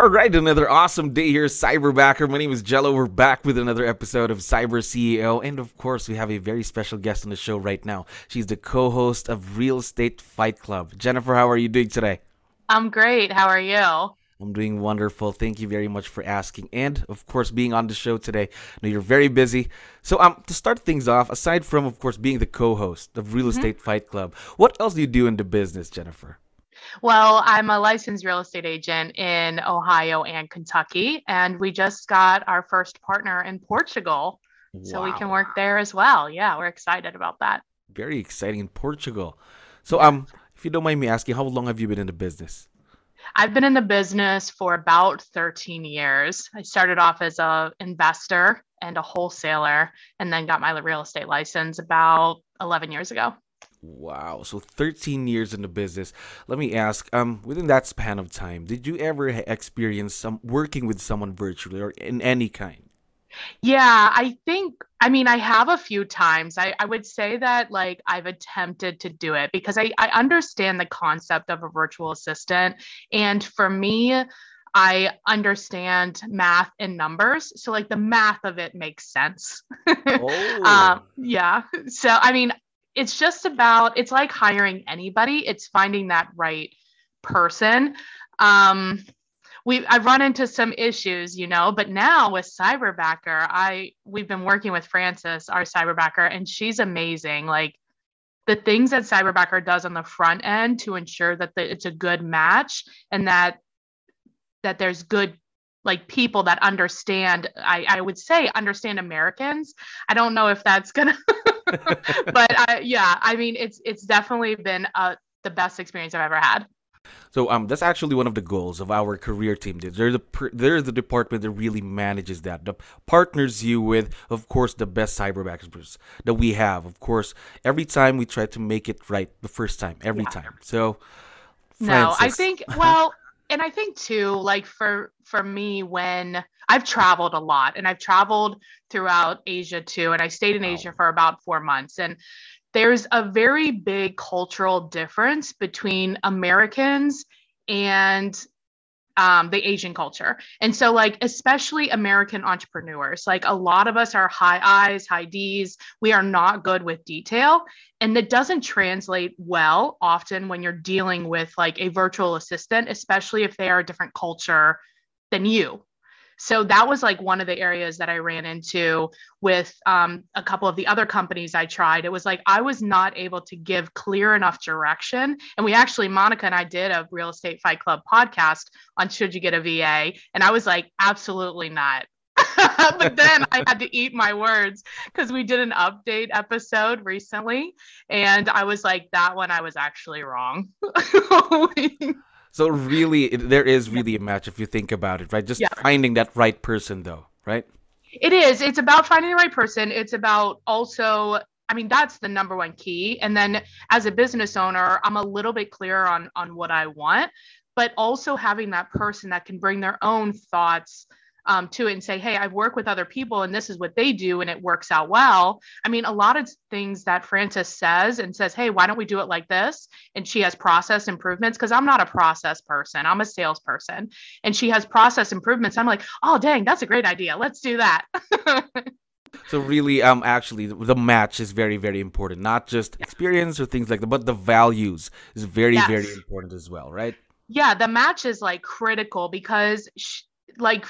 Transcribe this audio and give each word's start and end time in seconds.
All 0.00 0.08
right, 0.08 0.34
another 0.34 0.66
awesome 0.70 1.12
day 1.12 1.28
here, 1.28 1.44
Cyberbacker. 1.44 2.26
My 2.26 2.38
name 2.38 2.52
is 2.52 2.62
Jello. 2.62 2.94
We're 2.94 3.04
back 3.04 3.44
with 3.44 3.58
another 3.58 3.84
episode 3.84 4.30
of 4.30 4.38
Cyber 4.38 4.80
CEO. 4.80 5.44
And 5.44 5.58
of 5.58 5.76
course, 5.76 6.08
we 6.08 6.14
have 6.14 6.30
a 6.30 6.38
very 6.38 6.62
special 6.62 6.96
guest 6.96 7.24
on 7.24 7.28
the 7.28 7.36
show 7.36 7.58
right 7.58 7.84
now. 7.84 8.06
She's 8.26 8.46
the 8.46 8.56
co 8.56 8.88
host 8.88 9.28
of 9.28 9.58
Real 9.58 9.76
Estate 9.76 10.22
Fight 10.22 10.58
Club. 10.58 10.94
Jennifer, 10.96 11.34
how 11.34 11.50
are 11.50 11.56
you 11.58 11.68
doing 11.68 11.90
today? 11.90 12.20
I'm 12.66 12.88
great. 12.88 13.30
How 13.30 13.48
are 13.48 13.60
you? 13.60 14.14
I'm 14.40 14.54
doing 14.54 14.80
wonderful. 14.80 15.32
Thank 15.32 15.60
you 15.60 15.68
very 15.68 15.86
much 15.86 16.08
for 16.08 16.24
asking. 16.24 16.70
And 16.72 17.04
of 17.10 17.26
course, 17.26 17.50
being 17.50 17.74
on 17.74 17.86
the 17.86 17.94
show 17.94 18.16
today. 18.16 18.44
I 18.44 18.78
know 18.82 18.88
you're 18.88 19.02
very 19.02 19.28
busy. 19.28 19.68
So, 20.00 20.18
um, 20.18 20.42
to 20.46 20.54
start 20.54 20.78
things 20.78 21.08
off, 21.08 21.28
aside 21.28 21.66
from, 21.66 21.84
of 21.84 21.98
course, 21.98 22.16
being 22.16 22.38
the 22.38 22.46
co 22.46 22.74
host 22.74 23.18
of 23.18 23.34
Real 23.34 23.48
mm-hmm. 23.48 23.58
Estate. 23.58 23.82
Fight 23.82 24.06
Club, 24.06 24.34
what 24.56 24.80
else 24.80 24.94
do 24.94 25.02
you 25.02 25.06
do 25.06 25.26
in 25.26 25.36
the 25.36 25.44
business, 25.44 25.90
Jennifer? 25.90 26.38
Well, 27.02 27.42
I'm 27.44 27.70
a 27.70 27.78
licensed 27.78 28.24
real 28.24 28.40
estate 28.40 28.66
agent 28.66 29.16
in 29.16 29.60
Ohio 29.60 30.24
and 30.24 30.48
Kentucky, 30.48 31.22
and 31.28 31.58
we 31.58 31.72
just 31.72 32.08
got 32.08 32.42
our 32.46 32.66
first 32.68 33.00
partner 33.02 33.42
in 33.42 33.58
Portugal. 33.58 34.40
Wow. 34.72 34.80
So 34.84 35.02
we 35.02 35.12
can 35.12 35.28
work 35.28 35.48
there 35.56 35.78
as 35.78 35.92
well. 35.94 36.30
Yeah, 36.30 36.56
we're 36.56 36.66
excited 36.66 37.14
about 37.14 37.38
that. 37.40 37.62
Very 37.92 38.18
exciting 38.18 38.60
in 38.60 38.68
Portugal. 38.68 39.38
So, 39.82 40.00
um, 40.00 40.26
if 40.56 40.64
you 40.64 40.70
don't 40.70 40.84
mind 40.84 41.00
me 41.00 41.08
asking, 41.08 41.34
how 41.34 41.44
long 41.44 41.66
have 41.66 41.80
you 41.80 41.88
been 41.88 41.98
in 41.98 42.06
the 42.06 42.12
business? 42.12 42.68
I've 43.34 43.54
been 43.54 43.64
in 43.64 43.74
the 43.74 43.82
business 43.82 44.50
for 44.50 44.74
about 44.74 45.22
13 45.34 45.84
years. 45.84 46.48
I 46.54 46.62
started 46.62 46.98
off 46.98 47.22
as 47.22 47.38
a 47.38 47.72
investor 47.80 48.64
and 48.82 48.96
a 48.96 49.02
wholesaler 49.02 49.90
and 50.18 50.32
then 50.32 50.46
got 50.46 50.60
my 50.60 50.78
real 50.78 51.02
estate 51.02 51.28
license 51.28 51.78
about 51.78 52.42
11 52.60 52.92
years 52.92 53.10
ago. 53.10 53.34
Wow. 53.82 54.42
So 54.42 54.58
13 54.58 55.26
years 55.26 55.54
in 55.54 55.62
the 55.62 55.68
business. 55.68 56.12
Let 56.46 56.58
me 56.58 56.74
ask, 56.74 57.08
um, 57.14 57.40
within 57.44 57.66
that 57.68 57.86
span 57.86 58.18
of 58.18 58.30
time, 58.30 58.66
did 58.66 58.86
you 58.86 58.96
ever 58.98 59.28
experience 59.28 60.14
some 60.14 60.40
working 60.42 60.86
with 60.86 61.00
someone 61.00 61.34
virtually 61.34 61.80
or 61.80 61.90
in 61.90 62.20
any 62.20 62.48
kind? 62.48 62.90
Yeah, 63.62 64.10
I 64.12 64.36
think, 64.44 64.74
I 65.00 65.08
mean, 65.08 65.28
I 65.28 65.36
have 65.36 65.68
a 65.68 65.78
few 65.78 66.04
times. 66.04 66.58
I, 66.58 66.74
I 66.78 66.84
would 66.84 67.06
say 67.06 67.36
that 67.38 67.70
like 67.70 68.00
I've 68.06 68.26
attempted 68.26 69.00
to 69.00 69.08
do 69.08 69.34
it 69.34 69.50
because 69.52 69.78
I, 69.78 69.92
I 69.98 70.08
understand 70.08 70.80
the 70.80 70.86
concept 70.86 71.48
of 71.48 71.62
a 71.62 71.68
virtual 71.68 72.10
assistant. 72.10 72.76
And 73.12 73.42
for 73.42 73.70
me, 73.70 74.24
I 74.74 75.12
understand 75.26 76.22
math 76.28 76.70
and 76.78 76.96
numbers. 76.96 77.52
So, 77.60 77.72
like, 77.72 77.88
the 77.88 77.96
math 77.96 78.40
of 78.44 78.58
it 78.58 78.74
makes 78.74 79.12
sense. 79.12 79.62
oh. 79.86 80.62
um, 80.64 81.02
yeah. 81.16 81.62
So, 81.88 82.08
I 82.08 82.32
mean, 82.32 82.52
it's 82.94 83.18
just 83.18 83.44
about 83.44 83.98
it's 83.98 84.12
like 84.12 84.32
hiring 84.32 84.84
anybody 84.88 85.46
it's 85.46 85.68
finding 85.68 86.08
that 86.08 86.28
right 86.36 86.74
person. 87.22 87.94
Um 88.38 89.04
we 89.66 89.86
i've 89.86 90.06
run 90.06 90.22
into 90.22 90.46
some 90.46 90.72
issues 90.78 91.38
you 91.38 91.46
know 91.46 91.70
but 91.70 91.90
now 91.90 92.32
with 92.32 92.46
cyberbacker 92.46 93.46
i 93.50 93.92
we've 94.06 94.26
been 94.26 94.44
working 94.44 94.72
with 94.72 94.86
frances 94.86 95.50
our 95.50 95.64
cyberbacker 95.64 96.28
and 96.30 96.48
she's 96.48 96.78
amazing. 96.78 97.46
Like 97.46 97.74
the 98.46 98.56
things 98.56 98.90
that 98.90 99.02
cyberbacker 99.02 99.64
does 99.64 99.84
on 99.84 99.94
the 99.94 100.02
front 100.02 100.44
end 100.44 100.80
to 100.80 100.96
ensure 100.96 101.36
that 101.36 101.54
the, 101.54 101.70
it's 101.70 101.84
a 101.84 101.90
good 101.90 102.22
match 102.22 102.84
and 103.10 103.28
that 103.28 103.58
that 104.62 104.78
there's 104.78 105.02
good 105.02 105.34
like 105.84 106.08
people 106.08 106.42
that 106.44 106.62
understand 106.62 107.50
i 107.56 107.84
i 107.88 108.00
would 108.00 108.18
say 108.18 108.50
understand 108.54 108.98
americans. 108.98 109.74
I 110.08 110.14
don't 110.14 110.34
know 110.34 110.48
if 110.48 110.64
that's 110.64 110.92
gonna 110.92 111.16
but 112.32 112.68
I, 112.68 112.80
yeah 112.82 113.18
i 113.22 113.36
mean 113.36 113.56
it's 113.56 113.80
it's 113.84 114.02
definitely 114.02 114.54
been 114.54 114.86
uh, 114.94 115.16
the 115.44 115.50
best 115.50 115.80
experience 115.80 116.14
i've 116.14 116.22
ever 116.22 116.36
had 116.36 116.66
so 117.32 117.50
um, 117.50 117.66
that's 117.66 117.82
actually 117.82 118.14
one 118.14 118.26
of 118.26 118.34
the 118.34 118.40
goals 118.40 118.80
of 118.80 118.90
our 118.90 119.16
career 119.16 119.54
team. 119.54 119.78
They're 119.78 120.12
the 120.12 120.20
they're 120.52 120.82
the 120.82 120.92
department 120.92 121.42
that 121.42 121.50
really 121.50 121.80
manages 121.80 122.42
that. 122.42 122.64
The 122.64 122.74
partners 123.06 123.64
you 123.64 123.80
with, 123.80 124.14
of 124.28 124.48
course, 124.48 124.74
the 124.74 124.86
best 124.86 125.18
cyberbackers 125.18 125.96
that 126.24 126.34
we 126.34 126.54
have. 126.54 126.86
Of 126.86 126.98
course, 127.00 127.34
every 127.64 127.84
time 127.84 128.16
we 128.16 128.26
try 128.26 128.46
to 128.46 128.58
make 128.58 128.88
it 128.88 129.08
right 129.08 129.30
the 129.42 129.48
first 129.48 129.78
time, 129.78 129.96
every 130.02 130.24
yeah. 130.24 130.30
time. 130.30 130.54
So, 130.60 130.98
Frances. 131.78 131.88
no, 131.88 132.14
I 132.18 132.30
think 132.30 132.64
well, 132.76 133.14
and 133.48 133.62
I 133.62 133.70
think 133.70 133.96
too, 133.96 134.30
like 134.32 134.66
for 134.66 135.12
for 135.24 135.42
me, 135.42 135.82
when 135.82 136.44
I've 136.70 136.84
traveled 136.84 137.34
a 137.34 137.40
lot 137.40 137.76
and 137.76 137.88
I've 137.88 137.98
traveled 137.98 138.62
throughout 138.90 139.40
Asia 139.44 139.80
too, 139.80 140.12
and 140.12 140.22
I 140.22 140.28
stayed 140.28 140.54
in 140.54 140.62
wow. 140.62 140.68
Asia 140.68 140.92
for 140.96 141.08
about 141.08 141.42
four 141.42 141.58
months, 141.58 141.98
and 141.98 142.16
there's 142.72 143.08
a 143.10 143.28
very 143.28 143.72
big 143.72 144.16
cultural 144.16 144.82
difference 144.82 145.52
between 145.52 146.18
Americans 146.22 147.24
and 147.66 148.40
um, 149.16 149.50
the 149.50 149.58
Asian 149.58 149.92
culture. 149.92 150.38
And 150.60 150.74
so, 150.74 150.92
like, 150.92 151.18
especially 151.20 151.90
American 151.90 152.44
entrepreneurs, 152.44 153.24
like 153.26 153.44
a 153.44 153.54
lot 153.54 153.88
of 153.88 153.96
us 153.96 154.14
are 154.14 154.28
high 154.28 154.60
I's, 154.62 155.08
high 155.08 155.24
D's. 155.24 155.76
We 156.00 156.12
are 156.12 156.22
not 156.22 156.62
good 156.62 156.82
with 156.82 157.04
detail. 157.04 157.64
And 158.00 158.16
it 158.16 158.30
doesn't 158.30 158.62
translate 158.62 159.34
well 159.36 159.98
often 160.00 160.46
when 160.46 160.62
you're 160.62 160.72
dealing 160.72 161.28
with 161.28 161.52
like 161.58 161.80
a 161.80 161.88
virtual 161.88 162.36
assistant, 162.36 162.88
especially 162.88 163.42
if 163.42 163.56
they 163.56 163.68
are 163.68 163.80
a 163.80 163.84
different 163.84 164.14
culture 164.14 164.78
than 165.32 165.44
you. 165.44 165.84
So 166.42 166.64
that 166.64 166.88
was 166.88 167.02
like 167.02 167.20
one 167.20 167.42
of 167.42 167.46
the 167.46 167.58
areas 167.58 167.98
that 167.98 168.08
I 168.08 168.16
ran 168.16 168.46
into 168.46 169.10
with 169.42 169.74
um, 169.84 170.24
a 170.34 170.42
couple 170.42 170.68
of 170.68 170.74
the 170.74 170.86
other 170.86 171.04
companies 171.04 171.54
I 171.54 171.66
tried. 171.66 172.06
It 172.06 172.12
was 172.12 172.24
like 172.24 172.40
I 172.46 172.62
was 172.62 172.80
not 172.80 173.12
able 173.18 173.42
to 173.42 173.56
give 173.56 173.92
clear 173.92 174.34
enough 174.34 174.64
direction. 174.64 175.36
And 175.58 175.66
we 175.66 175.74
actually, 175.74 176.08
Monica 176.08 176.46
and 176.46 176.54
I 176.54 176.64
did 176.64 176.92
a 176.92 177.06
Real 177.10 177.28
Estate 177.28 177.60
Fight 177.62 177.80
Club 177.80 178.00
podcast 178.10 178.70
on 178.96 179.10
Should 179.10 179.34
You 179.34 179.40
Get 179.42 179.52
a 179.52 179.60
VA? 179.60 180.14
And 180.32 180.42
I 180.42 180.50
was 180.50 180.64
like, 180.64 180.90
absolutely 180.98 181.68
not. 181.68 182.06
but 182.56 183.16
then 183.16 183.44
I 183.52 183.62
had 183.66 183.78
to 183.80 183.94
eat 183.94 184.14
my 184.14 184.32
words 184.32 184.82
because 185.12 185.30
we 185.30 185.44
did 185.44 185.60
an 185.60 185.72
update 185.72 186.28
episode 186.32 187.04
recently. 187.04 187.74
And 188.08 188.48
I 188.48 188.64
was 188.64 188.82
like, 188.82 189.08
that 189.12 189.36
one 189.36 189.50
I 189.50 189.60
was 189.60 189.76
actually 189.76 190.22
wrong. 190.22 190.70
So 192.52 192.68
really, 192.68 193.28
there 193.28 193.64
is 193.64 193.90
really 193.90 194.16
a 194.16 194.20
match 194.20 194.48
if 194.48 194.58
you 194.58 194.66
think 194.66 194.92
about 194.92 195.20
it, 195.20 195.32
right? 195.32 195.46
Just 195.46 195.60
yeah. 195.60 195.68
finding 195.82 196.14
that 196.14 196.34
right 196.34 196.60
person, 196.60 197.02
though, 197.02 197.26
right? 197.46 197.64
It 198.12 198.32
is. 198.32 198.60
It's 198.60 198.78
about 198.78 199.06
finding 199.06 199.30
the 199.30 199.36
right 199.36 199.52
person. 199.52 199.92
It's 199.92 200.12
about 200.12 200.60
also. 200.66 201.40
I 201.68 201.74
mean, 201.74 201.86
that's 201.86 202.18
the 202.18 202.28
number 202.28 202.56
one 202.56 202.72
key. 202.72 203.20
And 203.20 203.36
then 203.36 203.62
as 203.90 204.04
a 204.04 204.10
business 204.10 204.56
owner, 204.56 204.98
I'm 205.04 205.16
a 205.16 205.22
little 205.22 205.52
bit 205.52 205.70
clearer 205.70 206.08
on 206.08 206.28
on 206.34 206.56
what 206.56 206.72
I 206.72 206.88
want, 206.88 207.30
but 207.76 207.92
also 207.96 208.34
having 208.34 208.70
that 208.70 208.90
person 208.90 209.30
that 209.30 209.44
can 209.44 209.58
bring 209.58 209.78
their 209.78 209.96
own 210.02 210.32
thoughts 210.32 211.06
um, 211.46 211.68
to 211.68 211.86
it 211.86 211.92
and 211.92 212.04
say, 212.04 212.18
hey, 212.18 212.36
I've 212.36 212.52
worked 212.52 212.76
with 212.76 212.88
other 212.88 213.04
people 213.04 213.42
and 213.42 213.54
this 213.54 213.70
is 213.70 213.78
what 213.78 213.96
they 213.96 214.12
do 214.12 214.40
and 214.40 214.50
it 214.50 214.60
works 214.60 214.90
out 214.90 215.08
well. 215.08 215.60
I 215.84 215.88
mean, 215.88 216.04
a 216.04 216.12
lot 216.12 216.36
of 216.36 216.48
things 216.70 217.04
that 217.04 217.24
Frances 217.24 217.68
says 217.68 218.18
and 218.18 218.34
says, 218.34 218.54
hey, 218.54 218.70
why 218.70 218.86
don't 218.86 218.98
we 218.98 219.04
do 219.04 219.20
it 219.20 219.28
like 219.28 219.48
this? 219.48 219.88
And 220.14 220.26
she 220.26 220.40
has 220.40 220.54
process 220.54 221.08
improvements 221.08 221.56
because 221.56 221.72
I'm 221.72 221.86
not 221.86 222.00
a 222.00 222.06
process 222.06 222.60
person, 222.60 223.06
I'm 223.06 223.20
a 223.20 223.24
salesperson. 223.24 224.10
And 224.44 224.54
she 224.54 224.70
has 224.70 224.84
process 224.84 225.32
improvements. 225.32 225.76
I'm 225.76 225.86
like, 225.86 226.02
oh, 226.22 226.38
dang, 226.38 226.64
that's 226.64 226.82
a 226.82 226.86
great 226.86 227.06
idea. 227.06 227.36
Let's 227.36 227.60
do 227.60 227.76
that. 227.78 228.04
so 229.48 229.58
really 229.58 230.02
um 230.02 230.22
actually 230.24 230.66
the 230.66 230.96
match 230.96 231.40
is 231.40 231.52
very 231.52 231.76
very 231.76 232.00
important 232.00 232.40
not 232.40 232.66
just 232.66 232.96
experience 233.00 233.60
or 233.60 233.66
things 233.66 233.88
like 233.88 234.00
that 234.00 234.08
but 234.08 234.26
the 234.26 234.32
values 234.32 235.10
is 235.34 235.44
very 235.44 235.74
yes. 235.74 235.88
very 235.88 236.12
important 236.14 236.52
as 236.52 236.68
well 236.68 236.90
right 236.90 237.14
yeah 237.48 237.74
the 237.74 237.86
match 237.86 238.24
is 238.24 238.40
like 238.40 238.62
critical 238.62 239.28
because 239.28 239.88
she, 239.96 240.24
like 240.58 240.84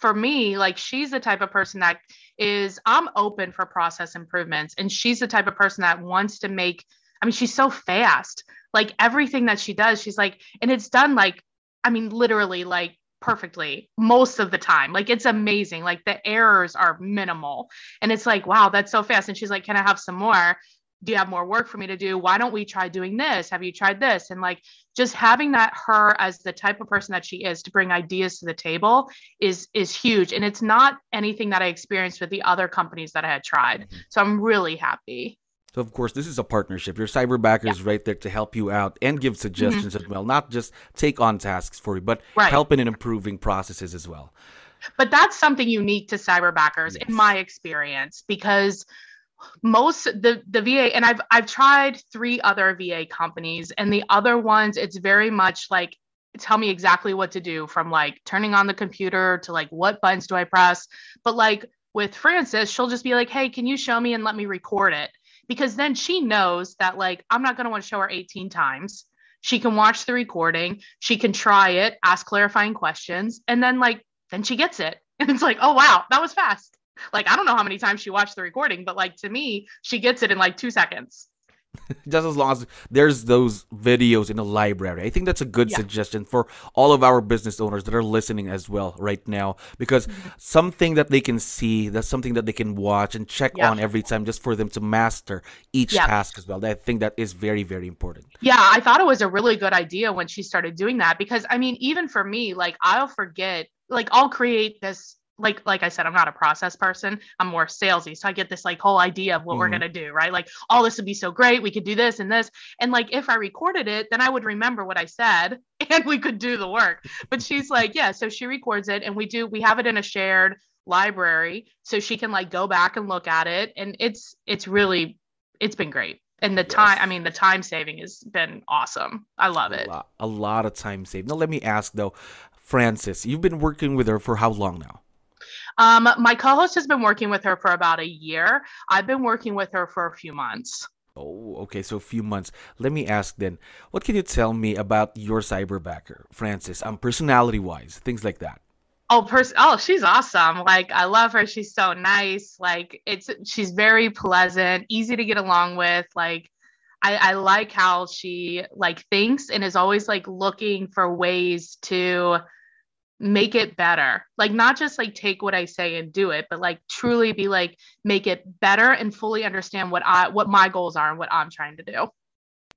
for 0.00 0.12
me, 0.12 0.56
like 0.56 0.78
she's 0.78 1.10
the 1.10 1.20
type 1.20 1.42
of 1.42 1.50
person 1.50 1.80
that 1.80 1.98
is, 2.38 2.78
I'm 2.86 3.08
open 3.16 3.52
for 3.52 3.66
process 3.66 4.14
improvements. 4.16 4.74
And 4.78 4.90
she's 4.90 5.20
the 5.20 5.26
type 5.26 5.46
of 5.46 5.56
person 5.56 5.82
that 5.82 6.00
wants 6.00 6.40
to 6.40 6.48
make, 6.48 6.84
I 7.22 7.26
mean, 7.26 7.32
she's 7.32 7.54
so 7.54 7.70
fast. 7.70 8.44
Like 8.72 8.94
everything 8.98 9.46
that 9.46 9.60
she 9.60 9.74
does, 9.74 10.00
she's 10.02 10.16
like, 10.16 10.40
and 10.62 10.70
it's 10.70 10.88
done 10.88 11.14
like, 11.14 11.42
I 11.84 11.90
mean, 11.90 12.08
literally 12.08 12.64
like 12.64 12.96
perfectly 13.20 13.90
most 13.98 14.38
of 14.38 14.50
the 14.50 14.58
time. 14.58 14.92
Like 14.92 15.10
it's 15.10 15.26
amazing. 15.26 15.84
Like 15.84 16.04
the 16.04 16.26
errors 16.26 16.74
are 16.74 16.98
minimal. 16.98 17.68
And 18.00 18.10
it's 18.10 18.26
like, 18.26 18.46
wow, 18.46 18.70
that's 18.70 18.92
so 18.92 19.02
fast. 19.02 19.28
And 19.28 19.36
she's 19.36 19.50
like, 19.50 19.64
can 19.64 19.76
I 19.76 19.82
have 19.82 20.00
some 20.00 20.14
more? 20.14 20.56
Do 21.02 21.12
you 21.12 21.18
have 21.18 21.28
more 21.28 21.46
work 21.46 21.68
for 21.68 21.78
me 21.78 21.86
to 21.86 21.96
do? 21.96 22.18
Why 22.18 22.36
don't 22.38 22.52
we 22.52 22.64
try 22.64 22.88
doing 22.88 23.16
this? 23.16 23.48
Have 23.50 23.62
you 23.62 23.72
tried 23.72 24.00
this? 24.00 24.30
And 24.30 24.40
like 24.40 24.62
just 24.96 25.14
having 25.14 25.52
that 25.52 25.72
her 25.86 26.14
as 26.20 26.38
the 26.38 26.52
type 26.52 26.80
of 26.80 26.88
person 26.88 27.12
that 27.12 27.24
she 27.24 27.44
is 27.44 27.62
to 27.62 27.70
bring 27.70 27.90
ideas 27.90 28.38
to 28.38 28.46
the 28.46 28.54
table 28.54 29.08
is 29.40 29.68
is 29.72 29.94
huge. 29.94 30.32
And 30.32 30.44
it's 30.44 30.62
not 30.62 30.98
anything 31.12 31.50
that 31.50 31.62
I 31.62 31.66
experienced 31.66 32.20
with 32.20 32.30
the 32.30 32.42
other 32.42 32.68
companies 32.68 33.12
that 33.12 33.24
I 33.24 33.28
had 33.28 33.44
tried. 33.44 33.82
Mm-hmm. 33.82 33.96
So 34.10 34.20
I'm 34.20 34.40
really 34.40 34.76
happy. 34.76 35.38
So 35.74 35.80
of 35.80 35.92
course, 35.92 36.12
this 36.12 36.26
is 36.26 36.38
a 36.38 36.44
partnership. 36.44 36.98
Your 36.98 37.06
cyberbacker 37.06 37.64
yeah. 37.64 37.70
is 37.70 37.82
right 37.82 38.04
there 38.04 38.16
to 38.16 38.28
help 38.28 38.56
you 38.56 38.70
out 38.70 38.98
and 39.00 39.20
give 39.20 39.36
suggestions 39.36 39.94
mm-hmm. 39.94 40.04
as 40.04 40.08
well, 40.08 40.24
not 40.24 40.50
just 40.50 40.72
take 40.96 41.20
on 41.20 41.38
tasks 41.38 41.78
for 41.78 41.94
you, 41.94 42.02
but 42.02 42.20
right. 42.36 42.50
helping 42.50 42.80
in 42.80 42.88
improving 42.88 43.38
processes 43.38 43.94
as 43.94 44.08
well. 44.08 44.34
But 44.98 45.10
that's 45.10 45.38
something 45.38 45.68
unique 45.68 46.08
to 46.08 46.16
cyberbackers 46.16 46.96
yes. 46.98 47.08
in 47.08 47.14
my 47.14 47.36
experience 47.36 48.24
because 48.26 48.84
most 49.62 50.04
the 50.04 50.42
the 50.48 50.62
VA 50.62 50.94
and 50.94 51.04
I've 51.04 51.20
I've 51.30 51.46
tried 51.46 52.00
three 52.12 52.40
other 52.40 52.74
VA 52.74 53.06
companies 53.06 53.70
and 53.70 53.92
the 53.92 54.04
other 54.08 54.38
ones 54.38 54.76
it's 54.76 54.96
very 54.96 55.30
much 55.30 55.66
like 55.70 55.96
tell 56.38 56.58
me 56.58 56.70
exactly 56.70 57.14
what 57.14 57.32
to 57.32 57.40
do 57.40 57.66
from 57.66 57.90
like 57.90 58.20
turning 58.24 58.54
on 58.54 58.66
the 58.66 58.74
computer 58.74 59.40
to 59.44 59.52
like 59.52 59.68
what 59.70 60.00
buttons 60.00 60.26
do 60.26 60.34
I 60.34 60.44
press? 60.44 60.86
But 61.24 61.36
like 61.36 61.66
with 61.94 62.14
Frances 62.14 62.70
she'll 62.70 62.88
just 62.88 63.04
be 63.04 63.14
like 63.14 63.30
hey 63.30 63.48
can 63.48 63.66
you 63.66 63.76
show 63.76 63.98
me 63.98 64.14
and 64.14 64.24
let 64.24 64.36
me 64.36 64.46
record 64.46 64.94
it? 64.94 65.10
Because 65.48 65.76
then 65.76 65.94
she 65.94 66.20
knows 66.20 66.76
that 66.76 66.98
like 66.98 67.24
I'm 67.30 67.42
not 67.42 67.56
going 67.56 67.64
to 67.64 67.70
want 67.70 67.82
to 67.82 67.88
show 67.88 68.00
her 68.00 68.10
18 68.10 68.50
times. 68.50 69.04
She 69.42 69.58
can 69.58 69.74
watch 69.74 70.04
the 70.04 70.12
recording 70.12 70.80
she 71.00 71.16
can 71.16 71.32
try 71.32 71.70
it 71.70 71.98
ask 72.04 72.26
clarifying 72.26 72.74
questions 72.74 73.40
and 73.48 73.62
then 73.62 73.78
like 73.78 74.04
then 74.30 74.42
she 74.42 74.56
gets 74.56 74.80
it. 74.80 74.96
And 75.20 75.28
it's 75.28 75.42
like 75.42 75.58
oh 75.60 75.74
wow 75.74 76.04
that 76.10 76.22
was 76.22 76.32
fast 76.32 76.78
like 77.12 77.30
I 77.30 77.36
don't 77.36 77.46
know 77.46 77.56
how 77.56 77.62
many 77.62 77.78
times 77.78 78.00
she 78.00 78.10
watched 78.10 78.36
the 78.36 78.42
recording, 78.42 78.84
but 78.84 78.96
like 78.96 79.16
to 79.16 79.28
me, 79.28 79.68
she 79.82 79.98
gets 79.98 80.22
it 80.22 80.30
in 80.30 80.38
like 80.38 80.56
two 80.56 80.70
seconds. 80.70 81.28
Just 82.08 82.26
as 82.26 82.36
long 82.36 82.52
as 82.52 82.66
there's 82.90 83.24
those 83.24 83.64
videos 83.66 84.30
in 84.30 84.36
the 84.36 84.44
library. 84.44 85.02
I 85.02 85.10
think 85.10 85.26
that's 85.26 85.40
a 85.40 85.44
good 85.44 85.70
yeah. 85.70 85.76
suggestion 85.76 86.24
for 86.24 86.48
all 86.74 86.92
of 86.92 87.04
our 87.04 87.20
business 87.20 87.60
owners 87.60 87.84
that 87.84 87.94
are 87.94 88.02
listening 88.02 88.48
as 88.48 88.68
well 88.68 88.96
right 88.98 89.26
now 89.28 89.56
because 89.78 90.06
mm-hmm. 90.06 90.28
something 90.36 90.94
that 90.94 91.10
they 91.10 91.20
can 91.20 91.38
see, 91.38 91.88
that's 91.88 92.08
something 92.08 92.34
that 92.34 92.46
they 92.46 92.52
can 92.52 92.74
watch 92.74 93.14
and 93.14 93.28
check 93.28 93.52
yeah. 93.56 93.70
on 93.70 93.78
every 93.78 94.02
time 94.02 94.24
just 94.24 94.42
for 94.42 94.56
them 94.56 94.68
to 94.70 94.80
master 94.80 95.42
each 95.72 95.92
yeah. 95.92 96.06
task 96.06 96.38
as 96.38 96.46
well. 96.48 96.64
I 96.64 96.74
think 96.74 97.00
that 97.00 97.14
is 97.16 97.32
very, 97.32 97.62
very 97.62 97.86
important. 97.86 98.26
Yeah, 98.40 98.58
I 98.58 98.80
thought 98.80 99.00
it 99.00 99.06
was 99.06 99.22
a 99.22 99.28
really 99.28 99.56
good 99.56 99.72
idea 99.72 100.12
when 100.12 100.26
she 100.26 100.42
started 100.42 100.74
doing 100.74 100.98
that 100.98 101.18
because 101.18 101.46
I 101.50 101.58
mean, 101.58 101.76
even 101.80 102.08
for 102.08 102.24
me, 102.24 102.54
like 102.54 102.76
I'll 102.82 103.08
forget, 103.08 103.68
like 103.88 104.08
I'll 104.10 104.28
create 104.28 104.80
this 104.80 105.16
like 105.40 105.62
like 105.66 105.82
I 105.82 105.88
said, 105.88 106.06
I'm 106.06 106.12
not 106.12 106.28
a 106.28 106.32
process 106.32 106.76
person. 106.76 107.20
I'm 107.38 107.48
more 107.48 107.66
salesy. 107.66 108.16
So 108.16 108.28
I 108.28 108.32
get 108.32 108.48
this 108.48 108.64
like 108.64 108.80
whole 108.80 108.98
idea 108.98 109.36
of 109.36 109.44
what 109.44 109.54
mm-hmm. 109.54 109.60
we're 109.60 109.68
gonna 109.70 109.88
do, 109.88 110.12
right? 110.12 110.32
Like, 110.32 110.48
all 110.68 110.82
oh, 110.82 110.84
this 110.84 110.96
would 110.96 111.06
be 111.06 111.14
so 111.14 111.30
great. 111.30 111.62
We 111.62 111.70
could 111.70 111.84
do 111.84 111.94
this 111.94 112.20
and 112.20 112.30
this. 112.30 112.50
And 112.80 112.92
like 112.92 113.08
if 113.12 113.28
I 113.28 113.36
recorded 113.36 113.88
it, 113.88 114.08
then 114.10 114.20
I 114.20 114.28
would 114.28 114.44
remember 114.44 114.84
what 114.84 114.98
I 114.98 115.06
said 115.06 115.58
and 115.90 116.04
we 116.04 116.18
could 116.18 116.38
do 116.38 116.56
the 116.56 116.68
work. 116.68 117.04
But 117.28 117.42
she's 117.42 117.70
like, 117.70 117.94
yeah, 117.94 118.12
so 118.12 118.28
she 118.28 118.46
records 118.46 118.88
it 118.88 119.02
and 119.02 119.16
we 119.16 119.26
do 119.26 119.46
we 119.46 119.60
have 119.62 119.78
it 119.78 119.86
in 119.86 119.96
a 119.96 120.02
shared 120.02 120.56
library 120.86 121.66
so 121.82 122.00
she 122.00 122.16
can 122.16 122.30
like 122.32 122.50
go 122.50 122.66
back 122.66 122.96
and 122.96 123.08
look 123.08 123.28
at 123.28 123.46
it. 123.46 123.72
And 123.76 123.96
it's 124.00 124.34
it's 124.46 124.68
really 124.68 125.18
it's 125.60 125.76
been 125.76 125.90
great. 125.90 126.20
And 126.42 126.56
the 126.56 126.62
yes. 126.62 126.72
time, 126.72 126.98
I 127.00 127.06
mean, 127.06 127.22
the 127.22 127.30
time 127.30 127.62
saving 127.62 127.98
has 127.98 128.18
been 128.18 128.62
awesome. 128.66 129.26
I 129.36 129.48
love 129.48 129.72
it. 129.72 129.86
A 129.86 129.90
lot, 129.90 130.08
a 130.18 130.26
lot 130.26 130.66
of 130.66 130.74
time 130.74 131.04
saved. 131.04 131.28
Now, 131.28 131.34
let 131.34 131.50
me 131.50 131.60
ask 131.60 131.92
though, 131.92 132.14
Frances, 132.56 133.26
you've 133.26 133.40
been 133.40 133.58
working 133.58 133.94
with 133.94 134.06
her 134.06 134.18
for 134.18 134.36
how 134.36 134.50
long 134.50 134.78
now? 134.78 135.00
Um, 135.78 136.08
my 136.18 136.34
co-host 136.34 136.74
has 136.74 136.86
been 136.86 137.02
working 137.02 137.30
with 137.30 137.44
her 137.44 137.56
for 137.56 137.70
about 137.70 138.00
a 138.00 138.06
year. 138.06 138.62
I've 138.88 139.06
been 139.06 139.22
working 139.22 139.54
with 139.54 139.70
her 139.72 139.86
for 139.86 140.06
a 140.06 140.16
few 140.16 140.32
months. 140.32 140.88
Oh, 141.16 141.56
okay. 141.62 141.82
So 141.82 141.96
a 141.96 142.00
few 142.00 142.22
months. 142.22 142.52
Let 142.78 142.92
me 142.92 143.06
ask 143.06 143.36
then, 143.36 143.58
what 143.90 144.04
can 144.04 144.14
you 144.14 144.22
tell 144.22 144.52
me 144.52 144.76
about 144.76 145.16
your 145.16 145.40
cyberbacker, 145.40 146.24
Frances? 146.32 146.82
Um, 146.82 146.98
personality-wise, 146.98 148.00
things 148.02 148.24
like 148.24 148.38
that. 148.38 148.60
Oh, 149.12 149.26
pers- 149.28 149.52
oh, 149.58 149.76
she's 149.76 150.04
awesome. 150.04 150.58
Like 150.58 150.92
I 150.92 151.06
love 151.06 151.32
her. 151.32 151.44
She's 151.44 151.74
so 151.74 151.92
nice. 151.94 152.56
Like 152.60 153.02
it's 153.06 153.28
she's 153.44 153.72
very 153.72 154.08
pleasant, 154.08 154.86
easy 154.88 155.16
to 155.16 155.24
get 155.24 155.36
along 155.36 155.74
with. 155.74 156.06
Like 156.14 156.48
I, 157.02 157.16
I 157.16 157.32
like 157.32 157.72
how 157.72 158.06
she 158.06 158.62
like 158.72 159.04
thinks 159.10 159.50
and 159.50 159.64
is 159.64 159.74
always 159.74 160.06
like 160.06 160.28
looking 160.28 160.86
for 160.86 161.12
ways 161.12 161.76
to 161.82 162.38
make 163.20 163.54
it 163.54 163.76
better 163.76 164.24
like 164.38 164.50
not 164.50 164.78
just 164.78 164.98
like 164.98 165.14
take 165.14 165.42
what 165.42 165.54
i 165.54 165.66
say 165.66 165.96
and 165.96 166.12
do 166.12 166.30
it 166.30 166.46
but 166.48 166.58
like 166.58 166.80
truly 166.88 167.32
be 167.32 167.48
like 167.48 167.76
make 168.02 168.26
it 168.26 168.42
better 168.60 168.92
and 168.92 169.14
fully 169.14 169.44
understand 169.44 169.90
what 169.90 170.02
i 170.06 170.26
what 170.28 170.48
my 170.48 170.68
goals 170.68 170.96
are 170.96 171.10
and 171.10 171.18
what 171.18 171.30
i'm 171.30 171.50
trying 171.50 171.76
to 171.76 171.82
do 171.82 172.08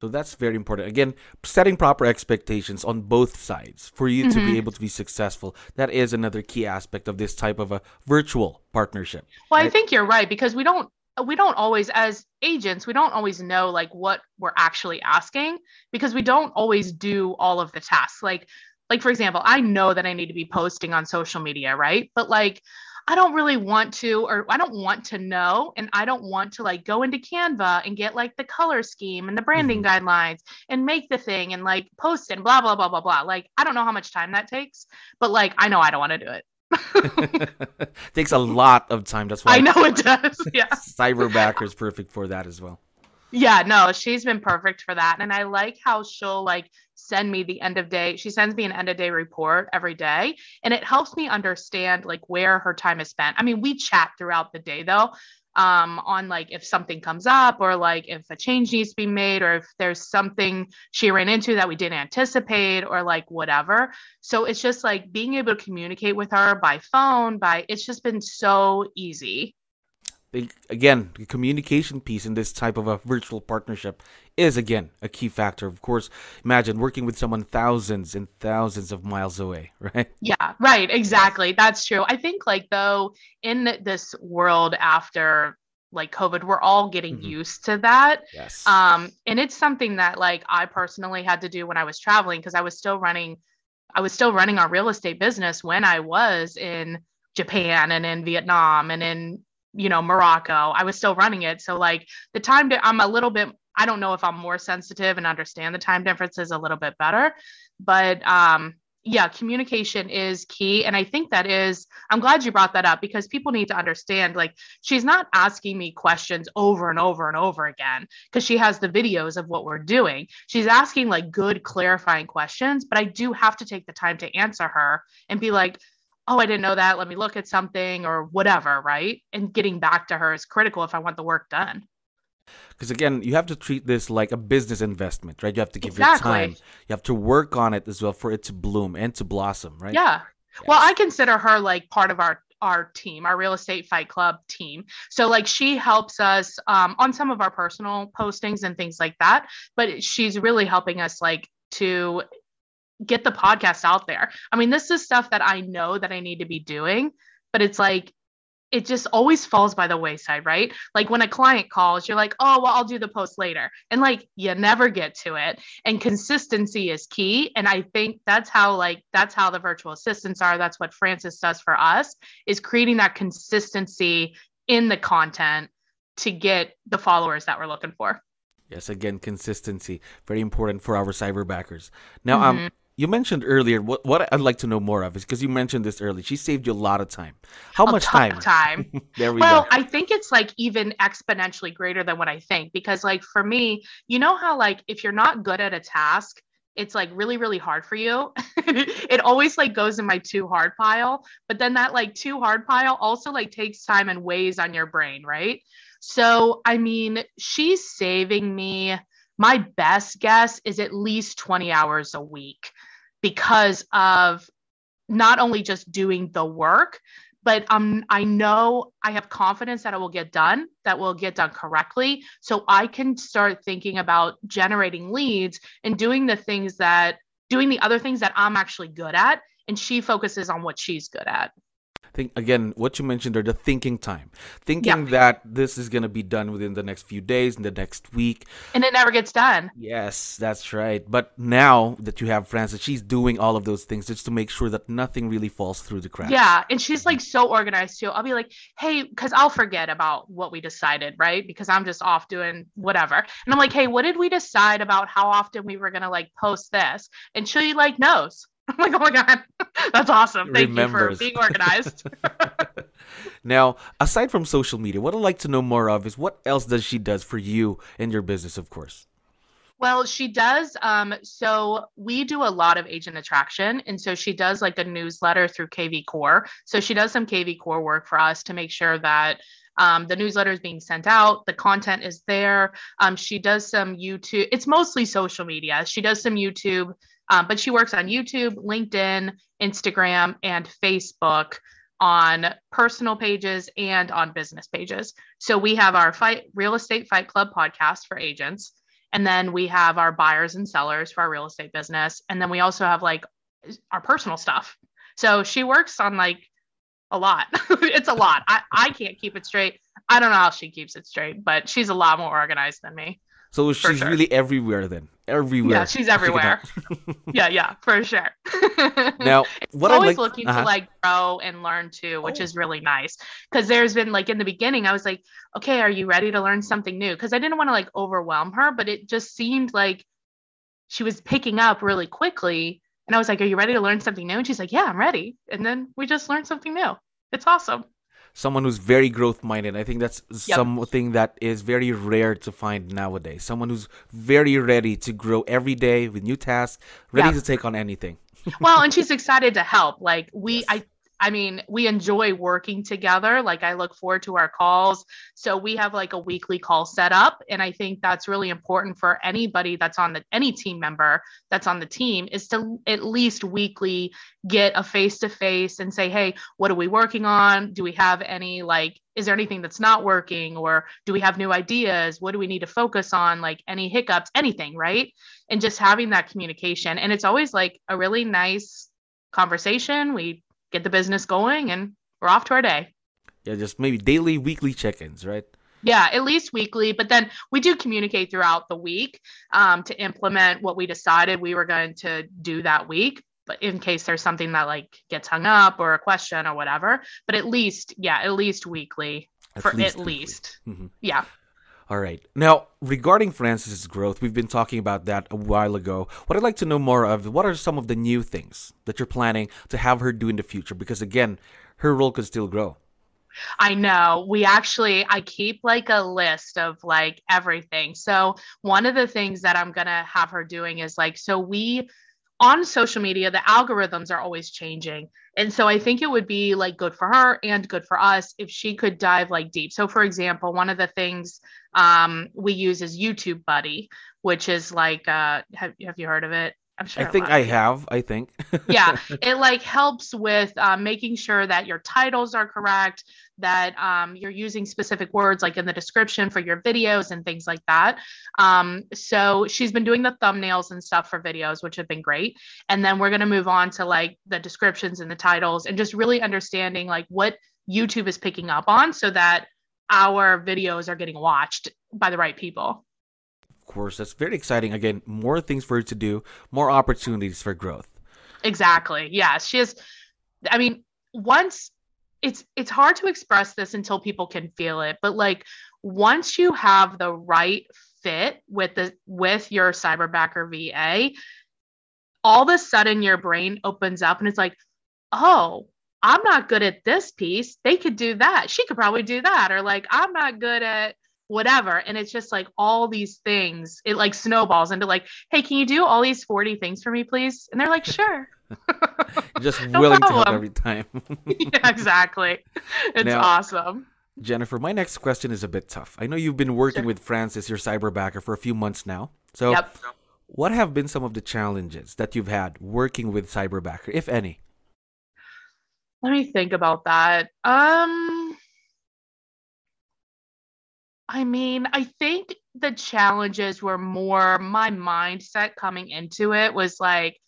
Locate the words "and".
25.76-25.90, 27.86-27.98, 29.28-29.38, 30.70-30.86, 31.54-31.64, 32.32-32.44, 45.20-45.34, 50.64-50.72, 78.16-78.28, 89.28-89.40, 97.92-98.06, 98.90-99.04, 105.18-105.27, 110.86-110.96, 116.89-117.00, 117.27-117.36, 125.27-125.39, 129.34-129.53, 138.96-139.13, 148.63-148.77, 163.91-164.01, 165.86-166.01, 167.55-167.67, 204.10-204.24, 225.84-225.98, 229.68-229.77, 238.74-238.84, 246.70-246.82, 253.15-253.53, 257.36-257.48, 268.00-268.12, 273.86-274.00, 290.44-290.70, 293.77-294.12, 299.13-299.25, 300.56-300.68, 302.30-302.42, 321.39-321.62, 333.08-333.15, 334.38-334.48, 335.51-335.63, 348.82-348.94, 357.50-357.62, 365.80-365.94, 375.50-375.62, 376.98-377.13, 381.72-381.94, 425.38-425.52, 427.42-427.68, 447.12-447.24, 450.72-450.84, 452.70-452.84, 455.00-455.12, 455.68-455.77, 484.20-484.27, 491.80-491.98, 497.52-497.60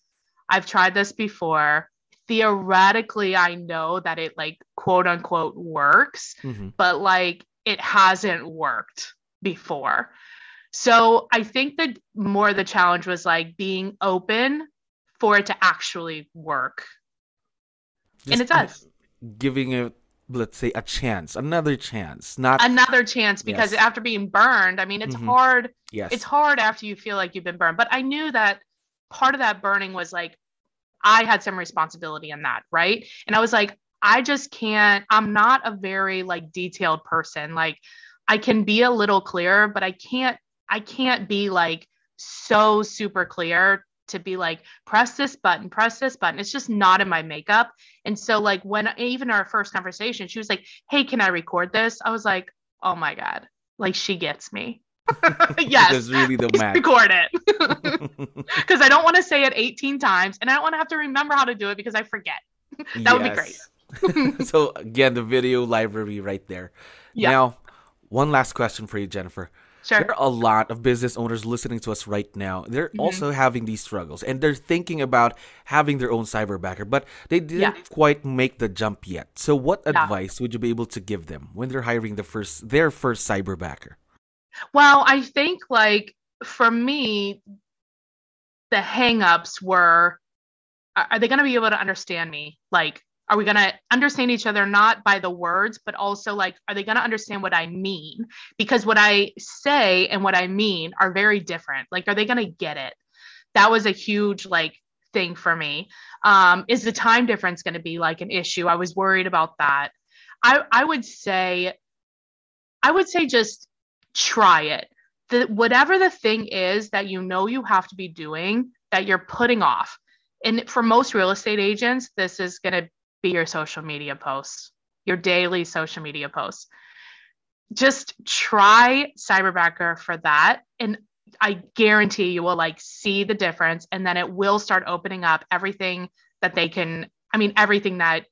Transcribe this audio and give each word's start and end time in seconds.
I've 0.50 0.66
tried 0.66 0.96
this 0.96 1.12
before. 1.12 1.88
Theoretically, 2.28 3.36
I 3.36 3.54
know 3.54 4.00
that 4.00 4.18
it 4.18 4.34
like 4.36 4.58
quote 4.76 5.06
unquote 5.06 5.56
works, 5.56 6.34
mm-hmm. 6.42 6.70
but 6.76 7.00
like 7.00 7.46
it 7.64 7.80
hasn't 7.80 8.48
worked 8.48 9.14
before. 9.44 10.10
So 10.72 11.28
I 11.32 11.44
think 11.44 11.78
that 11.78 11.96
more 12.16 12.54
the 12.56 12.64
challenge 12.64 13.06
was 13.06 13.24
like 13.24 13.56
being 13.56 13.98
open 14.02 14.68
for 15.20 15.38
it 15.38 15.46
to 15.46 15.56
actually 15.62 16.28
work. 16.34 16.86
Just 18.24 18.32
and 18.32 18.42
it 18.42 18.48
does. 18.48 18.88
Giving 19.38 19.74
it 19.74 19.94
let's 20.30 20.58
say 20.58 20.72
a 20.74 20.82
chance 20.82 21.36
another 21.36 21.76
chance 21.76 22.38
not 22.38 22.64
another 22.64 23.04
chance 23.04 23.44
because 23.44 23.72
yes. 23.72 23.82
after 23.82 24.02
being 24.02 24.28
burned 24.28 24.82
i 24.82 24.86
mean 24.86 25.02
it's 25.02 25.16
mm-hmm. 25.16 25.28
hard 25.28 25.72
yes 25.92 26.12
it's 26.12 26.24
hard 26.24 26.60
after 26.60 26.86
you 26.86 26.96
feel 26.96 27.16
like 27.16 27.36
you've 27.36 27.44
been 27.44 27.58
burned 27.58 27.78
but 27.78 27.88
i 27.92 28.02
knew 28.02 28.32
that 28.32 28.60
part 29.12 29.36
of 29.36 29.40
that 29.40 29.62
burning 29.62 29.94
was 29.94 30.12
like 30.12 30.36
i 31.04 31.24
had 31.24 31.44
some 31.44 31.58
responsibility 31.58 32.32
in 32.32 32.42
that 32.42 32.64
right 32.72 33.06
and 33.28 33.36
i 33.36 33.40
was 33.40 33.54
like 33.54 33.78
i 34.02 34.22
just 34.22 34.50
can't 34.50 35.06
i'm 35.12 35.32
not 35.32 35.62
a 35.64 35.72
very 35.72 36.24
like 36.24 36.52
detailed 36.52 37.04
person 37.04 37.54
like 37.54 37.78
i 38.28 38.38
can 38.38 38.64
be 38.64 38.82
a 38.82 38.90
little 38.90 39.22
clearer 39.22 39.68
but 39.68 39.84
i 39.84 39.92
can't 39.92 40.38
i 40.70 40.80
can't 40.80 41.30
be 41.30 41.52
like 41.52 41.88
so 42.18 42.82
super 42.82 43.26
clear 43.26 43.86
to 44.08 44.20
be 44.20 44.38
like 44.38 44.60
press 44.86 45.18
this 45.18 45.36
button 45.36 45.70
press 45.70 46.00
this 46.00 46.16
button. 46.16 46.40
It's 46.40 46.52
just 46.52 46.70
not 46.70 47.02
in 47.02 47.10
my 47.10 47.22
makeup. 47.22 47.72
And 48.06 48.18
so 48.18 48.40
like 48.40 48.62
when 48.64 48.90
even 48.98 49.32
our 49.32 49.46
first 49.46 49.74
conversation 49.74 50.28
she 50.28 50.40
was 50.40 50.50
like 50.50 50.66
hey 50.90 51.04
can 51.04 51.22
i 51.22 51.28
record 51.28 51.72
this? 51.74 52.00
I 52.04 52.12
was 52.12 52.26
like 52.26 52.52
oh 52.84 52.96
my 52.96 53.16
god. 53.16 53.48
Like 53.78 53.96
she 53.96 54.16
gets 54.18 54.54
me. 54.54 54.82
Yes. 55.60 55.92
That's 55.92 56.10
really 56.10 56.36
the 56.36 56.50
match. 56.58 56.76
record 56.76 57.12
it. 57.12 57.32
Because 58.56 58.82
i 58.82 58.90
don't 58.90 59.04
want 59.04 59.16
to 59.16 59.24
say 59.24 59.44
it 59.44 59.54
18 59.56 60.00
times 60.00 60.38
and 60.42 60.50
i 60.50 60.54
don't 60.54 60.64
want 60.64 60.74
to 60.74 60.78
have 60.78 60.88
to 60.90 60.98
remember 60.98 61.34
how 61.36 61.46
to 61.46 61.56
do 61.56 61.70
it 61.70 61.78
because 61.78 61.96
i 61.96 62.04
forget. 62.04 62.40
That 62.78 63.04
yes. 63.04 63.14
would 63.14 63.24
be 63.24 63.30
great. 63.30 64.48
So 64.48 64.72
again 64.76 65.14
the 65.14 65.24
video 65.24 65.64
library 65.64 66.20
right 66.20 66.46
there. 66.48 66.72
Yeah. 67.14 67.30
now 67.32 67.58
one 68.10 68.32
last 68.32 68.54
question 68.54 68.88
for 68.88 68.98
you 68.98 69.08
jennifer 69.08 69.50
Sure. 69.86 70.00
There 70.00 70.16
are 70.16 70.26
a 70.26 70.30
lot 70.30 70.72
of 70.72 70.82
business 70.82 71.16
owners 71.16 71.46
listening 71.46 71.80
to 71.82 71.92
us 71.92 72.08
right 72.08 72.34
now. 72.36 72.66
They're 72.68 72.90
mm-hmm. 72.90 73.00
also 73.00 73.30
having 73.30 73.66
these 73.66 73.82
struggles 73.82 74.24
and 74.24 74.42
they're 74.42 74.56
thinking 74.56 75.00
about 75.00 75.38
having 75.66 76.00
their 76.00 76.12
own 76.12 76.24
cyberbacker, 76.26 76.90
but 76.90 77.06
they 77.30 77.40
didn't 77.40 77.62
yeah. 77.62 77.74
quite 77.92 78.26
make 78.26 78.58
the 78.58 78.68
jump 78.68 79.08
yet. 79.08 79.38
So 79.38 79.56
what 79.56 79.84
yeah. 79.86 79.92
advice 79.92 80.42
would 80.42 80.54
you 80.54 80.60
be 80.60 80.72
able 80.72 80.88
to 80.88 81.00
give 81.00 81.28
them 81.28 81.50
when 81.54 81.70
they're 81.70 81.84
hiring 81.84 82.16
the 82.16 82.24
first 82.24 82.68
their 82.68 82.90
first 82.90 83.30
cyberbacker? 83.30 83.94
Well, 84.74 85.04
I 85.06 85.22
think 85.22 85.62
like 85.70 86.16
for 86.44 86.72
me, 86.72 87.44
the 88.72 88.78
hangups 88.78 89.62
were 89.62 90.20
are 90.96 91.20
they 91.20 91.28
going 91.28 91.40
to 91.40 91.44
be 91.44 91.56
able 91.56 91.70
to 91.70 91.80
understand 91.80 92.32
me? 92.32 92.58
Like 92.72 93.05
are 93.30 93.38
we 93.38 93.44
going 93.44 93.58
to 93.58 93.74
understand 93.92 94.32
each 94.32 94.46
other 94.46 94.66
not 94.66 95.04
by 95.04 95.20
the 95.20 95.30
words 95.30 95.80
but 95.84 95.96
also 95.96 96.36
like 96.36 96.56
are 96.68 96.76
they 96.76 96.84
going 96.84 96.98
to 96.98 97.04
understand 97.04 97.42
what 97.42 97.56
i 97.56 97.68
mean? 97.68 98.26
Because 98.58 98.86
what 98.86 98.98
i 99.00 99.32
say 99.38 100.08
and 100.08 100.24
what 100.24 100.36
i 100.36 100.48
mean 100.48 100.94
are 101.00 101.12
very 101.12 101.40
different. 101.40 101.88
Like 101.92 102.08
are 102.08 102.16
they 102.16 102.26
going 102.26 102.38
to 102.38 102.46
get 102.52 102.78
it? 102.78 102.94
That 103.54 103.72
was 103.72 103.86
a 103.86 103.92
huge 103.92 104.46
like 104.46 104.76
thing 105.14 105.36
for 105.36 105.56
me. 105.56 105.90
Um 106.24 106.66
is 106.68 106.84
the 106.84 106.92
time 106.92 107.26
difference 107.26 107.64
going 107.64 107.74
to 107.76 107.80
be 107.80 108.00
like 108.00 108.22
an 108.22 108.32
issue? 108.32 108.68
I 108.68 108.76
was 108.76 108.96
worried 108.96 109.28
about 109.28 109.58
that. 109.60 109.90
I 110.44 110.62
i 110.72 110.84
would 110.84 111.06
say 111.06 111.74
i 112.84 112.92
would 112.92 113.10
say 113.10 113.26
just 113.26 113.68
try 114.14 114.62
it. 114.64 114.88
The 115.30 115.46
whatever 115.46 115.98
the 115.98 116.12
thing 116.12 116.48
is 116.48 116.92
that 116.92 117.08
you 117.08 117.22
know 117.22 117.48
you 117.48 117.64
have 117.64 117.88
to 117.88 117.96
be 117.96 118.08
doing 118.08 118.72
that 118.92 119.06
you're 119.06 119.18
putting 119.18 119.64
off. 119.64 119.98
And 120.44 120.70
for 120.70 120.84
most 120.84 121.16
real 121.16 121.32
estate 121.32 121.60
agents 121.60 122.12
this 122.16 122.40
is 122.40 122.60
going 122.60 122.74
to 122.74 122.90
be 123.26 123.32
your 123.32 123.48
social 123.48 123.82
media 123.82 124.16
posts, 124.16 124.72
your 125.04 125.18
daily 125.18 125.64
social 125.64 126.04
media 126.04 126.30
posts. 126.30 126.68
Just 127.74 128.14
try 128.24 129.12
Cyberbacker 129.18 129.98
for 129.98 130.18
that. 130.18 130.62
And 130.80 131.00
I 131.42 131.64
guarantee 131.76 132.32
you 132.32 132.44
will 132.44 132.56
like 132.56 132.80
see 132.80 133.24
the 133.24 133.34
difference. 133.34 133.88
And 133.92 134.06
then 134.06 134.18
it 134.18 134.32
will 134.32 134.60
start 134.60 134.84
opening 134.86 135.24
up 135.24 135.44
everything 135.50 136.10
that 136.44 136.54
they 136.54 136.70
can. 136.70 137.10
I 137.34 137.38
mean, 137.38 137.54
everything 137.58 137.98
that 137.98 138.28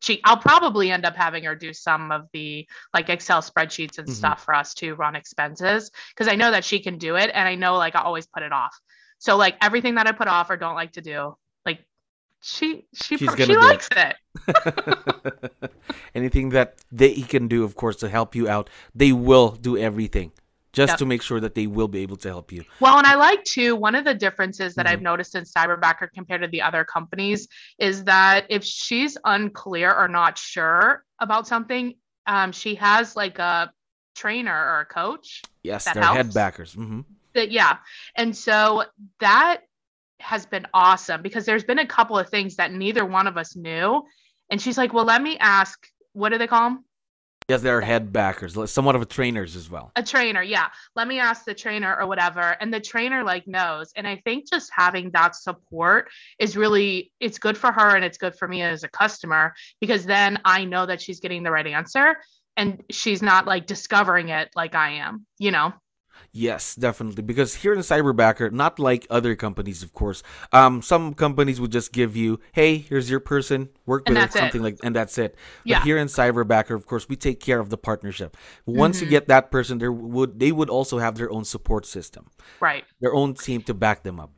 she, 0.00 0.20
I'll 0.24 0.36
probably 0.36 0.90
end 0.90 1.06
up 1.06 1.16
having 1.16 1.44
her 1.44 1.54
do 1.54 1.72
some 1.72 2.12
of 2.12 2.28
the 2.34 2.68
like 2.92 3.08
Excel 3.08 3.40
spreadsheets 3.40 3.96
and 3.96 4.08
mm-hmm. 4.08 4.12
stuff 4.12 4.44
for 4.44 4.54
us 4.54 4.74
to 4.74 4.94
run 4.94 5.16
expenses 5.16 5.90
because 6.14 6.30
I 6.30 6.36
know 6.36 6.50
that 6.50 6.66
she 6.66 6.80
can 6.80 6.98
do 6.98 7.16
it. 7.16 7.30
And 7.32 7.48
I 7.48 7.54
know 7.54 7.76
like 7.76 7.96
I 7.96 8.02
always 8.02 8.26
put 8.26 8.42
it 8.42 8.52
off. 8.52 8.78
So 9.20 9.38
like 9.38 9.56
everything 9.62 9.94
that 9.94 10.06
I 10.06 10.12
put 10.12 10.28
off 10.28 10.50
or 10.50 10.58
don't 10.58 10.74
like 10.74 10.92
to 10.92 11.00
do, 11.00 11.34
she 12.40 12.86
she 12.94 13.16
She's 13.16 13.34
she 13.34 13.56
likes 13.56 13.88
it. 13.96 14.16
it. 14.48 15.72
Anything 16.14 16.50
that 16.50 16.76
they 16.92 17.14
can 17.22 17.48
do, 17.48 17.64
of 17.64 17.74
course, 17.74 17.96
to 17.96 18.08
help 18.08 18.34
you 18.34 18.48
out, 18.48 18.70
they 18.94 19.12
will 19.12 19.50
do 19.50 19.76
everything 19.76 20.32
just 20.72 20.92
yep. 20.92 20.98
to 20.98 21.06
make 21.06 21.22
sure 21.22 21.40
that 21.40 21.54
they 21.54 21.66
will 21.66 21.88
be 21.88 22.00
able 22.00 22.16
to 22.16 22.28
help 22.28 22.52
you. 22.52 22.64
Well, 22.80 22.98
and 22.98 23.06
I 23.06 23.14
like 23.16 23.42
too, 23.44 23.74
one 23.74 23.94
of 23.94 24.04
the 24.04 24.14
differences 24.14 24.74
that 24.74 24.86
mm-hmm. 24.86 24.92
I've 24.92 25.02
noticed 25.02 25.34
in 25.34 25.44
Cyberbacker 25.44 26.08
compared 26.14 26.42
to 26.42 26.48
the 26.48 26.62
other 26.62 26.84
companies 26.84 27.48
is 27.78 28.04
that 28.04 28.46
if 28.48 28.64
she's 28.64 29.16
unclear 29.24 29.92
or 29.92 30.08
not 30.08 30.38
sure 30.38 31.04
about 31.18 31.48
something, 31.48 31.94
um, 32.26 32.52
she 32.52 32.74
has 32.76 33.16
like 33.16 33.38
a 33.38 33.72
trainer 34.14 34.54
or 34.54 34.80
a 34.80 34.84
coach. 34.84 35.42
Yes, 35.62 35.84
they're 35.84 36.02
helps. 36.02 36.16
head 36.16 36.34
backers. 36.34 36.74
Mm-hmm. 36.74 37.00
That, 37.34 37.50
yeah. 37.50 37.78
And 38.14 38.36
so 38.36 38.84
that 39.20 39.62
has 40.20 40.46
been 40.46 40.66
awesome 40.74 41.22
because 41.22 41.44
there's 41.44 41.64
been 41.64 41.78
a 41.78 41.86
couple 41.86 42.18
of 42.18 42.28
things 42.28 42.56
that 42.56 42.72
neither 42.72 43.04
one 43.04 43.26
of 43.26 43.36
us 43.36 43.56
knew. 43.56 44.02
And 44.50 44.60
she's 44.60 44.78
like, 44.78 44.92
well, 44.92 45.04
let 45.04 45.22
me 45.22 45.38
ask, 45.38 45.78
what 46.12 46.30
do 46.30 46.38
they 46.38 46.46
call 46.46 46.70
them? 46.70 46.84
Yes, 47.48 47.62
they're 47.62 47.80
head 47.80 48.12
backers, 48.12 48.58
somewhat 48.70 48.94
of 48.94 49.00
a 49.00 49.06
trainers 49.06 49.56
as 49.56 49.70
well. 49.70 49.90
A 49.96 50.02
trainer, 50.02 50.42
yeah. 50.42 50.68
Let 50.94 51.08
me 51.08 51.18
ask 51.18 51.46
the 51.46 51.54
trainer 51.54 51.96
or 51.98 52.06
whatever. 52.06 52.40
And 52.60 52.72
the 52.72 52.80
trainer 52.80 53.24
like 53.24 53.48
knows. 53.48 53.90
And 53.96 54.06
I 54.06 54.16
think 54.16 54.50
just 54.50 54.70
having 54.74 55.10
that 55.12 55.34
support 55.34 56.10
is 56.38 56.58
really 56.58 57.10
it's 57.20 57.38
good 57.38 57.56
for 57.56 57.72
her 57.72 57.96
and 57.96 58.04
it's 58.04 58.18
good 58.18 58.34
for 58.34 58.46
me 58.46 58.60
as 58.60 58.84
a 58.84 58.88
customer 58.88 59.54
because 59.80 60.04
then 60.04 60.38
I 60.44 60.66
know 60.66 60.84
that 60.84 61.00
she's 61.00 61.20
getting 61.20 61.42
the 61.42 61.50
right 61.50 61.66
answer 61.66 62.16
and 62.58 62.82
she's 62.90 63.22
not 63.22 63.46
like 63.46 63.66
discovering 63.66 64.28
it 64.28 64.50
like 64.54 64.74
I 64.74 64.96
am, 64.96 65.24
you 65.38 65.50
know. 65.50 65.72
Yes, 66.32 66.74
definitely. 66.74 67.22
Because 67.22 67.54
here 67.54 67.72
in 67.72 67.80
Cyberbacker, 67.80 68.52
not 68.52 68.78
like 68.78 69.06
other 69.10 69.34
companies, 69.34 69.82
of 69.82 69.92
course, 69.92 70.22
um, 70.52 70.82
some 70.82 71.14
companies 71.14 71.60
would 71.60 71.72
just 71.72 71.92
give 71.92 72.16
you, 72.16 72.40
"Hey, 72.52 72.78
here's 72.78 73.10
your 73.10 73.20
person, 73.20 73.68
work 73.86 74.04
and 74.06 74.16
with 74.16 74.24
it, 74.24 74.38
something 74.38 74.60
it. 74.60 74.64
like, 74.64 74.78
and 74.82 74.94
that's 74.94 75.18
it." 75.18 75.36
But 75.66 75.82
here 75.82 75.98
in 75.98 76.08
Cyberbacker, 76.08 76.74
of 76.74 76.86
course, 76.86 77.08
we 77.08 77.16
take 77.16 77.40
care 77.40 77.60
of 77.60 77.70
the 77.70 77.78
partnership. 77.78 78.36
Once 78.66 78.96
mm-hmm. 78.96 79.06
you 79.06 79.10
get 79.10 79.28
that 79.28 79.50
person, 79.50 79.78
there 79.78 79.92
would 79.92 80.38
they 80.38 80.52
would 80.52 80.70
also 80.70 80.98
have 80.98 81.16
their 81.16 81.30
own 81.30 81.44
support 81.44 81.86
system, 81.86 82.26
right? 82.60 82.84
Their 83.00 83.14
own 83.14 83.34
team 83.34 83.62
to 83.62 83.74
back 83.74 84.02
them 84.02 84.20
up, 84.20 84.30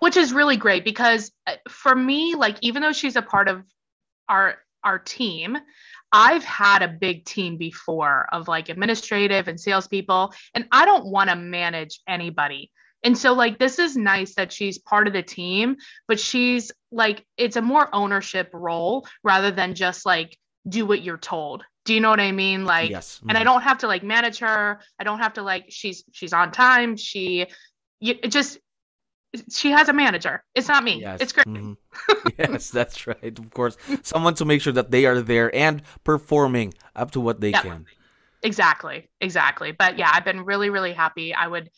which 0.00 0.16
is 0.16 0.32
really 0.32 0.56
great 0.56 0.84
because 0.84 1.30
uh, 1.46 1.56
for 1.68 1.94
me, 1.94 2.34
like 2.34 2.56
even 2.60 2.82
though 2.82 2.92
she's 2.92 3.16
a 3.16 3.22
part 3.22 3.48
of 3.48 3.62
our 4.28 4.56
our 4.84 4.98
team, 4.98 5.58
I've 6.12 6.44
had 6.44 6.82
a 6.82 6.88
big 6.88 7.24
team 7.24 7.56
before 7.56 8.26
of 8.32 8.48
like 8.48 8.68
administrative 8.68 9.48
and 9.48 9.58
salespeople, 9.58 10.32
and 10.54 10.66
I 10.72 10.84
don't 10.84 11.06
want 11.06 11.30
to 11.30 11.36
manage 11.36 12.00
anybody. 12.06 12.70
And 13.02 13.16
so, 13.16 13.34
like, 13.34 13.58
this 13.58 13.78
is 13.78 13.96
nice 13.96 14.34
that 14.34 14.50
she's 14.50 14.78
part 14.78 15.06
of 15.06 15.12
the 15.12 15.22
team, 15.22 15.76
but 16.08 16.18
she's 16.18 16.72
like, 16.90 17.24
it's 17.36 17.56
a 17.56 17.62
more 17.62 17.88
ownership 17.94 18.50
role 18.52 19.06
rather 19.22 19.50
than 19.50 19.74
just 19.74 20.04
like 20.04 20.36
do 20.68 20.86
what 20.86 21.02
you're 21.02 21.18
told. 21.18 21.62
Do 21.84 21.94
you 21.94 22.00
know 22.00 22.10
what 22.10 22.18
I 22.18 22.32
mean? 22.32 22.64
Like, 22.64 22.90
yes. 22.90 23.20
And 23.28 23.36
I 23.36 23.42
mm-hmm. 23.42 23.44
don't 23.44 23.62
have 23.62 23.78
to 23.78 23.86
like 23.86 24.02
manage 24.02 24.40
her. 24.40 24.80
I 24.98 25.04
don't 25.04 25.20
have 25.20 25.34
to 25.34 25.42
like, 25.42 25.66
she's, 25.68 26.02
she's 26.10 26.32
on 26.32 26.50
time. 26.50 26.96
She, 26.96 27.46
you, 28.00 28.16
it 28.20 28.32
just, 28.32 28.58
she 29.50 29.70
has 29.70 29.88
a 29.88 29.92
manager. 29.92 30.44
It's 30.54 30.68
not 30.68 30.84
me. 30.84 31.00
Yes. 31.00 31.20
It's 31.20 31.32
great. 31.32 31.46
Mm-hmm. 31.46 32.28
yes, 32.38 32.70
that's 32.70 33.06
right. 33.06 33.38
Of 33.38 33.50
course, 33.50 33.76
someone 34.02 34.34
to 34.34 34.44
make 34.44 34.62
sure 34.62 34.72
that 34.72 34.90
they 34.90 35.06
are 35.06 35.20
there 35.20 35.54
and 35.54 35.82
performing 36.04 36.74
up 36.94 37.10
to 37.12 37.20
what 37.20 37.40
they 37.40 37.52
can. 37.52 37.86
Exactly. 38.42 39.08
Exactly. 39.20 39.72
But 39.72 39.98
yeah, 39.98 40.10
I've 40.12 40.24
been 40.24 40.44
really, 40.44 40.70
really 40.70 40.92
happy. 40.92 41.34
I 41.34 41.46
would 41.46 41.70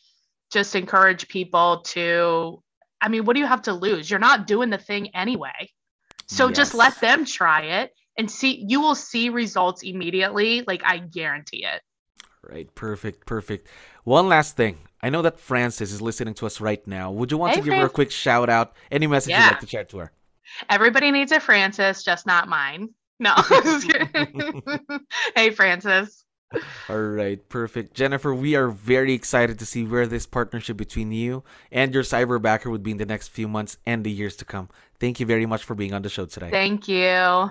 just 0.50 0.74
encourage 0.74 1.28
people 1.28 1.82
to, 1.86 2.62
I 3.00 3.08
mean, 3.08 3.24
what 3.24 3.34
do 3.34 3.40
you 3.40 3.46
have 3.46 3.62
to 3.62 3.72
lose? 3.72 4.10
You're 4.10 4.20
not 4.20 4.46
doing 4.46 4.70
the 4.70 4.78
thing 4.78 5.14
anyway. 5.14 5.70
So 6.26 6.48
yes. 6.48 6.56
just 6.56 6.74
let 6.74 7.00
them 7.00 7.24
try 7.24 7.62
it 7.62 7.92
and 8.18 8.30
see, 8.30 8.64
you 8.68 8.80
will 8.80 8.94
see 8.94 9.30
results 9.30 9.82
immediately. 9.82 10.62
Like, 10.66 10.82
I 10.84 10.98
guarantee 10.98 11.64
it. 11.64 11.80
Right. 12.42 12.72
Perfect. 12.74 13.26
Perfect. 13.26 13.68
One 14.04 14.28
last 14.28 14.56
thing. 14.56 14.78
I 15.02 15.10
know 15.10 15.22
that 15.22 15.38
Frances 15.38 15.92
is 15.92 16.02
listening 16.02 16.34
to 16.34 16.46
us 16.46 16.60
right 16.60 16.84
now. 16.86 17.10
Would 17.12 17.30
you 17.30 17.38
want 17.38 17.54
hey, 17.54 17.60
to 17.60 17.64
give 17.64 17.78
her 17.78 17.86
a 17.86 17.90
quick 17.90 18.10
shout 18.10 18.48
out? 18.48 18.74
Any 18.90 19.06
message 19.06 19.30
yeah. 19.30 19.44
you'd 19.44 19.52
like 19.52 19.60
to 19.60 19.66
share 19.66 19.84
to 19.84 19.98
her? 19.98 20.12
Everybody 20.68 21.10
needs 21.10 21.32
a 21.32 21.40
Frances, 21.40 22.02
just 22.02 22.26
not 22.26 22.48
mine. 22.48 22.90
No. 23.20 23.34
hey, 25.36 25.50
Frances. 25.50 26.24
All 26.88 26.98
right, 26.98 27.46
perfect. 27.48 27.94
Jennifer, 27.94 28.34
we 28.34 28.54
are 28.54 28.68
very 28.68 29.12
excited 29.12 29.58
to 29.58 29.66
see 29.66 29.84
where 29.84 30.06
this 30.06 30.24
partnership 30.24 30.76
between 30.76 31.12
you 31.12 31.44
and 31.70 31.92
your 31.92 32.02
cyberbacker 32.02 32.70
would 32.70 32.82
be 32.82 32.92
in 32.92 32.96
the 32.96 33.06
next 33.06 33.28
few 33.28 33.48
months 33.48 33.76
and 33.84 34.02
the 34.02 34.10
years 34.10 34.36
to 34.36 34.44
come. 34.44 34.68
Thank 34.98 35.20
you 35.20 35.26
very 35.26 35.46
much 35.46 35.64
for 35.64 35.74
being 35.74 35.92
on 35.92 36.02
the 36.02 36.08
show 36.08 36.24
today. 36.24 36.50
Thank 36.50 36.88
you. 36.88 37.50